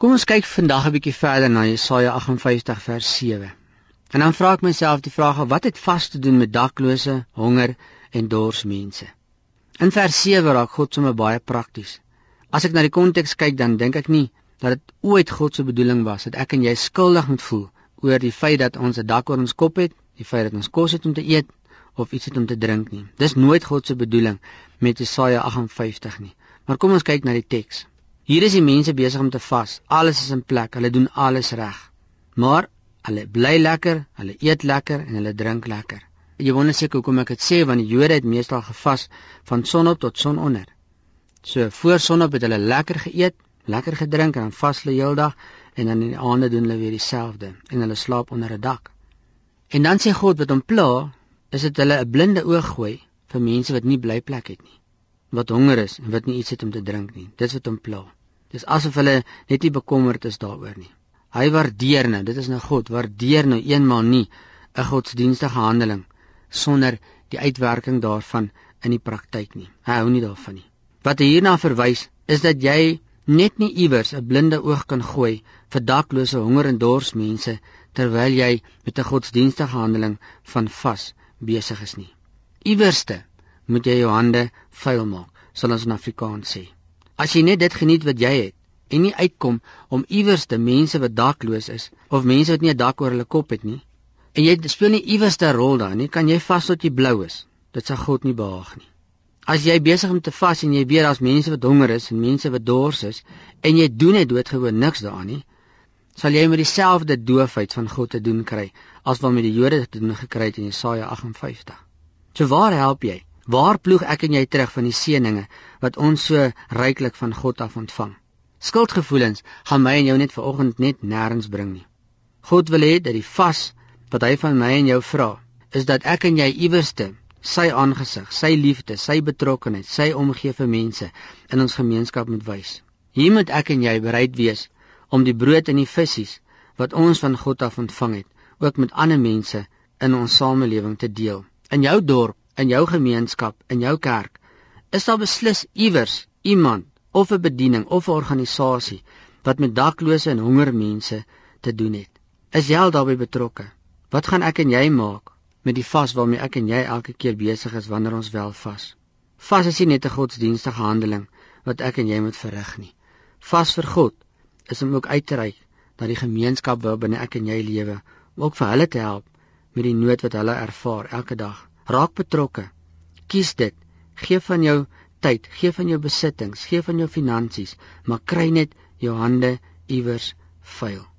Kom 0.00 0.14
ons 0.16 0.24
kyk 0.24 0.46
vandag 0.48 0.86
'n 0.88 0.92
bietjie 0.94 1.12
verder 1.12 1.50
na 1.52 1.62
Jesaja 1.68 2.12
58 2.18 2.78
vers 2.82 3.08
7. 3.16 3.48
En 4.16 4.22
dan 4.24 4.34
vra 4.36 4.52
ek 4.56 4.62
myself 4.64 5.02
die 5.04 5.12
vraag: 5.12 5.42
wat 5.50 5.66
het 5.68 5.78
vas 5.78 6.06
te 6.08 6.18
doen 6.18 6.38
met 6.42 6.52
daklose, 6.52 7.16
honger 7.40 7.74
en 8.10 8.30
dors 8.34 8.62
mense? 8.70 9.08
In 9.78 9.92
vers 9.96 10.22
7 10.22 10.54
raak 10.56 10.70
God 10.78 10.94
sommer 10.94 11.12
baie 11.14 11.42
prakties. 11.52 11.92
As 12.50 12.64
ek 12.64 12.72
na 12.72 12.86
die 12.86 12.94
konteks 12.98 13.36
kyk, 13.42 13.58
dan 13.58 13.76
dink 13.76 14.00
ek 14.00 14.08
nie 14.08 14.30
dat 14.64 14.78
dit 14.78 14.96
ooit 15.12 15.34
God 15.40 15.54
se 15.54 15.66
bedoeling 15.72 16.00
was 16.08 16.24
dat 16.30 16.40
ek 16.46 16.56
en 16.56 16.64
jy 16.64 16.74
skuldig 16.86 17.28
moet 17.28 17.44
voel 17.50 17.68
oor 18.00 18.24
die 18.24 18.32
feit 18.32 18.58
dat 18.64 18.80
ons 18.80 18.96
'n 19.04 19.06
dak 19.06 19.28
oor 19.28 19.44
ons 19.44 19.54
kop 19.64 19.76
het, 19.84 19.92
die 20.16 20.28
feit 20.32 20.48
dat 20.48 20.56
ons 20.62 20.70
kos 20.70 20.96
het 20.96 21.04
om 21.04 21.12
te 21.12 21.28
eet 21.28 21.52
of 21.96 22.12
iets 22.12 22.32
het 22.32 22.36
om 22.40 22.46
te 22.46 22.56
drink 22.56 22.90
nie. 22.90 23.04
Dis 23.18 23.36
nooit 23.36 23.64
God 23.64 23.86
se 23.86 24.00
bedoeling 24.06 24.40
met 24.78 24.98
Jesaja 24.98 25.40
58 25.44 26.20
nie. 26.20 26.34
Maar 26.64 26.76
kom 26.76 26.92
ons 26.92 27.04
kyk 27.12 27.24
na 27.24 27.36
die 27.36 27.44
teks. 27.46 27.84
Hier 28.24 28.42
is 28.42 28.52
die 28.52 28.62
mense 28.62 28.94
besig 28.94 29.20
om 29.20 29.30
te 29.30 29.40
vas. 29.40 29.80
Alles 29.86 30.20
is 30.22 30.30
in 30.30 30.42
plek. 30.42 30.74
Hulle 30.74 30.90
doen 30.90 31.08
alles 31.14 31.52
reg. 31.52 31.78
Maar 32.34 32.68
hulle 33.08 33.26
bly 33.26 33.56
lekker, 33.58 34.04
hulle 34.20 34.36
eet 34.38 34.62
lekker 34.62 35.00
en 35.06 35.14
hulle 35.18 35.34
drink 35.34 35.66
lekker. 35.66 36.02
Jy 36.40 36.52
wonder 36.56 36.76
seker 36.76 37.00
hoekom 37.00 37.20
ek 37.22 37.34
dit 37.34 37.42
sê 37.44 37.60
want 37.68 37.82
die 37.82 37.88
Jode 37.88 38.16
het 38.16 38.24
meestal 38.24 38.62
gevas 38.64 39.08
van 39.48 39.64
sonop 39.64 40.00
tot 40.00 40.18
sononder. 40.18 40.66
So 41.42 41.68
voor 41.80 42.00
sonop 42.00 42.36
het 42.36 42.44
hulle 42.46 42.58
lekker 42.58 43.00
geëet, 43.06 43.36
lekker 43.64 43.96
gedrink 44.02 44.36
en 44.36 44.48
dan 44.48 44.56
vas 44.56 44.82
hulle 44.82 44.96
heeldag 44.96 45.36
en 45.76 45.90
dan 45.90 46.00
in 46.00 46.14
die 46.14 46.18
aande 46.30 46.48
doen 46.52 46.64
hulle 46.68 46.78
weer 46.80 46.96
dieselfde 46.96 47.54
en 47.68 47.84
hulle 47.84 47.96
slaap 47.96 48.32
onder 48.36 48.52
'n 48.56 48.60
dak. 48.60 48.90
En 49.68 49.82
dan 49.82 49.98
sê 49.98 50.12
God 50.12 50.38
wat 50.38 50.50
hom 50.50 50.62
pla, 50.62 51.12
is 51.50 51.62
dit 51.62 51.76
hulle 51.76 52.00
'n 52.00 52.10
blinde 52.10 52.44
oog 52.44 52.66
gooi 52.74 53.00
vir 53.32 53.40
mense 53.40 53.72
wat 53.72 53.84
nie 53.84 53.98
blyplek 53.98 54.48
het 54.48 54.62
nie, 54.62 54.79
wat 55.30 55.52
honger 55.54 55.84
is 55.86 55.98
en 56.02 56.10
wat 56.14 56.26
nie 56.26 56.38
iets 56.40 56.50
het 56.54 56.62
om 56.62 56.70
te 56.70 56.82
drink 56.82 57.14
nie. 57.14 57.28
Dit 57.36 57.48
is 57.48 57.58
wat 57.58 57.66
hom 57.70 57.78
pla. 57.78 58.04
Dis 58.50 58.66
asof 58.66 58.96
hulle 58.98 59.20
net 59.48 59.62
nie 59.62 59.70
bekommerd 59.70 60.24
is 60.30 60.38
daaroor 60.42 60.76
nie. 60.76 60.90
Hy 61.30 61.50
waardeer 61.54 62.08
nou, 62.10 62.22
dit 62.26 62.36
is 62.36 62.48
nou 62.50 62.58
God, 62.58 62.88
waardeer 62.90 63.46
nou 63.46 63.60
eenmaal 63.60 64.02
nie 64.02 64.26
'n 64.74 64.84
godsdienstige 64.84 65.54
handeling 65.54 66.04
sonder 66.50 66.98
die 67.30 67.38
uitwerking 67.38 68.00
daarvan 68.02 68.50
in 68.82 68.90
die 68.90 68.98
praktyk 68.98 69.54
nie. 69.54 69.68
Hy 69.86 70.00
hou 70.00 70.10
nie 70.10 70.20
daarvan 70.24 70.54
nie. 70.54 70.66
Wat 71.02 71.18
hierna 71.18 71.56
verwys 71.58 72.08
is 72.26 72.42
dat 72.42 72.62
jy 72.62 73.00
net 73.26 73.58
nie 73.58 73.70
iewers 73.84 74.12
'n 74.14 74.26
blinde 74.26 74.58
oog 74.62 74.86
kan 74.86 75.02
gooi 75.02 75.42
vir 75.72 75.84
daklose 75.84 76.38
honger 76.38 76.66
en 76.66 76.78
dors 76.78 77.14
mense 77.14 77.58
terwyl 77.94 78.32
jy 78.32 78.62
met 78.84 78.98
'n 78.98 79.10
godsdienstige 79.10 79.76
handeling 79.76 80.18
van 80.42 80.68
vas 80.68 81.14
besig 81.38 81.82
is 81.82 81.96
nie. 81.96 82.12
Iewerste 82.64 83.24
moet 83.70 83.86
jy 83.86 84.00
jou 84.02 84.10
hande 84.10 84.48
vuil 84.84 85.04
maak, 85.06 85.30
sal 85.52 85.72
ons 85.72 85.86
in 85.86 85.96
Afrikaans 85.96 86.56
sê. 86.56 86.64
As 87.16 87.34
jy 87.34 87.42
net 87.46 87.60
dit 87.60 87.74
geniet 87.82 88.04
wat 88.08 88.20
jy 88.20 88.32
het, 88.36 88.54
en 88.90 89.04
nie 89.06 89.14
uitkom 89.14 89.60
om 89.94 90.04
iewers 90.08 90.46
te 90.50 90.58
mense 90.58 90.98
wat 91.02 91.14
dakloos 91.14 91.68
is 91.74 91.90
of 92.08 92.26
mense 92.32 92.50
wat 92.54 92.64
nie 92.64 92.72
'n 92.72 92.82
dak 92.82 93.00
oor 93.00 93.14
hulle 93.14 93.28
kop 93.34 93.50
het 93.54 93.64
nie 93.64 93.80
en 94.34 94.44
jy 94.44 94.54
speel 94.74 94.94
nie 94.94 95.04
iewers 95.14 95.38
'n 95.40 95.54
rol 95.56 95.76
daar 95.82 95.96
nie 95.96 96.08
kan 96.08 96.28
jy 96.28 96.38
vas 96.46 96.66
tot 96.66 96.84
jy 96.84 96.90
blou 96.90 97.24
is. 97.24 97.46
Dit 97.72 97.86
sal 97.86 97.96
God 97.96 98.24
nie 98.24 98.34
behaag 98.34 98.76
nie. 98.76 98.88
As 99.46 99.64
jy 99.64 99.78
besig 99.80 100.10
om 100.10 100.20
te 100.20 100.30
vas 100.30 100.62
en 100.64 100.72
jy 100.72 100.84
weet 100.86 101.02
daar's 101.06 101.20
mense 101.20 101.50
wat 101.50 101.62
honger 101.62 101.90
is 101.90 102.10
en 102.10 102.20
mense 102.20 102.50
wat 102.50 102.64
dors 102.64 103.02
is 103.02 103.22
en 103.60 103.76
jy 103.76 103.88
doen 103.88 104.12
net 104.12 104.28
doodgewoon 104.28 104.78
niks 104.78 105.00
daaraan 105.00 105.26
nie 105.26 105.44
sal 106.20 106.32
jy 106.32 106.46
met 106.48 106.58
dieselfde 106.58 107.16
doofheid 107.24 107.72
van 107.72 107.88
God 107.88 108.10
te 108.10 108.20
doen 108.20 108.44
kry 108.44 108.72
as 109.04 109.20
wat 109.20 109.32
met 109.32 109.42
die 109.42 109.54
Jode 109.54 109.86
te 109.88 110.00
doen 110.00 110.14
gekry 110.14 110.50
het 110.50 110.58
in 110.58 110.64
Jesaja 110.64 111.06
58 111.06 111.76
so 112.34 112.46
waar 112.46 112.72
help 112.72 113.02
jy 113.02 113.22
waar 113.50 113.78
ploeg 113.78 114.06
ek 114.14 114.28
en 114.28 114.38
jy 114.38 114.46
terug 114.46 114.72
van 114.78 114.88
die 114.88 114.96
seëninge 115.02 115.46
wat 115.84 116.00
ons 116.08 116.30
so 116.30 116.50
ryklik 116.82 117.18
van 117.18 117.36
God 117.42 117.60
af 117.66 117.76
ontvang 117.76 118.16
Skuldgevoelens 118.60 119.40
gaan 119.68 119.80
my 119.82 119.94
en 119.98 120.08
jou 120.10 120.14
net 120.20 120.32
vanoggend 120.36 120.80
net 120.84 120.98
nêrens 121.12 121.46
bring 121.52 121.70
nie. 121.72 121.86
God 122.48 122.68
wil 122.68 122.84
hê 122.84 122.98
dat 123.00 123.16
die 123.16 123.24
vas 123.24 123.60
wat 124.12 124.26
hy 124.26 124.34
van 124.42 124.58
my 124.60 124.68
en 124.80 124.90
jou 124.90 124.98
vra, 125.12 125.28
is 125.72 125.86
dat 125.88 126.04
ek 126.14 126.26
en 126.28 126.36
jy 126.42 126.48
iewerste 126.66 127.06
sy 127.52 127.70
aangesig, 127.82 128.28
sy 128.40 128.50
liefde, 128.60 128.98
sy 129.00 129.16
betrokkenheid, 129.24 129.88
sy 129.88 130.10
omgee 130.22 130.52
vir 130.58 130.68
mense 130.68 131.08
in 131.48 131.64
ons 131.64 131.78
gemeenskap 131.78 132.28
moet 132.28 132.44
wys. 132.44 132.74
Hier 133.16 133.32
moet 133.32 133.48
ek 133.60 133.72
en 133.72 133.86
jy 133.86 133.96
bereid 134.04 134.36
wees 134.36 134.66
om 135.08 135.24
die 135.24 135.36
brood 135.44 135.72
en 135.72 135.80
die 135.80 135.88
visse 135.88 136.28
wat 136.76 136.92
ons 136.92 137.24
van 137.24 137.40
God 137.40 137.64
af 137.64 137.80
ontvang 137.80 138.18
het, 138.20 138.28
ook 138.60 138.76
met 138.76 138.92
ander 138.92 139.20
mense 139.20 139.64
in 140.04 140.20
ons 140.20 140.36
samelewing 140.36 140.98
te 141.00 141.08
deel. 141.08 141.46
In 141.72 141.88
jou 141.88 141.96
dorp, 142.04 142.36
in 142.60 142.68
jou 142.68 142.84
gemeenskap, 142.86 143.56
in 143.72 143.80
jou 143.80 143.96
kerk, 143.98 144.38
is 144.92 145.06
daar 145.08 145.20
beslis 145.22 145.64
iewers 145.72 146.26
iemand 146.42 146.86
of 147.12 147.32
'n 147.32 147.40
bediening 147.40 147.84
of 147.86 148.08
'n 148.08 148.18
organisasie 148.20 149.02
wat 149.42 149.58
met 149.58 149.74
daklose 149.74 150.30
en 150.30 150.38
honger 150.38 150.74
mense 150.74 151.24
te 151.60 151.74
doen 151.74 151.92
het. 151.92 152.10
Is 152.50 152.68
jy 152.68 152.78
al 152.78 152.90
daarbey 152.90 153.16
betrokke? 153.16 153.70
Wat 154.10 154.26
gaan 154.26 154.42
ek 154.42 154.58
en 154.58 154.70
jy 154.70 154.88
maak 154.90 155.32
met 155.62 155.74
die 155.74 155.84
vas 155.84 156.12
waarmee 156.12 156.40
ek 156.40 156.56
en 156.56 156.68
jy 156.68 156.82
elke 156.82 157.12
keer 157.12 157.36
besig 157.36 157.74
is 157.74 157.86
wanneer 157.86 158.14
ons 158.14 158.30
wel 158.30 158.52
vas? 158.52 158.96
Vas 159.36 159.66
is 159.66 159.78
nie 159.78 159.86
net 159.86 160.04
'n 160.04 160.16
godsdienstige 160.16 160.82
handeling 160.82 161.28
wat 161.64 161.80
ek 161.80 161.98
en 161.98 162.08
jy 162.08 162.20
moet 162.20 162.36
verrig 162.36 162.78
nie. 162.78 162.94
Vas 163.38 163.74
vir 163.74 163.86
God 163.86 164.14
is 164.66 164.82
om 164.82 164.94
ook 164.94 165.06
uit 165.06 165.26
te 165.26 165.36
reik 165.36 165.66
na 165.98 166.06
die 166.06 166.16
gemeenskap 166.16 166.82
waarbinne 166.82 167.16
ek 167.16 167.36
en 167.36 167.46
jy 167.46 167.62
lewe, 167.62 168.02
om 168.36 168.42
ook 168.42 168.56
vir 168.56 168.68
hulle 168.68 168.86
te 168.86 168.98
help 168.98 169.24
met 169.74 169.84
die 169.84 169.94
nood 169.94 170.22
wat 170.22 170.32
hulle 170.32 170.54
ervaar 170.54 171.06
elke 171.20 171.36
dag. 171.36 171.70
Raak 171.90 172.14
betrokke. 172.14 172.68
Kies 173.26 173.54
dit. 173.58 173.74
Geef 174.14 174.46
van 174.50 174.62
jou 174.62 174.78
tyd, 175.24 175.46
gee 175.60 175.72
van 175.74 175.88
jou 175.90 175.98
besittings, 176.00 176.64
gee 176.70 176.82
van 176.86 177.00
jou 177.02 177.08
finansies, 177.10 177.76
maar 178.06 178.22
kry 178.32 178.50
net 178.54 178.76
jou 179.02 179.16
hande 179.16 179.56
iewers 179.88 180.34
vuil. 180.78 181.09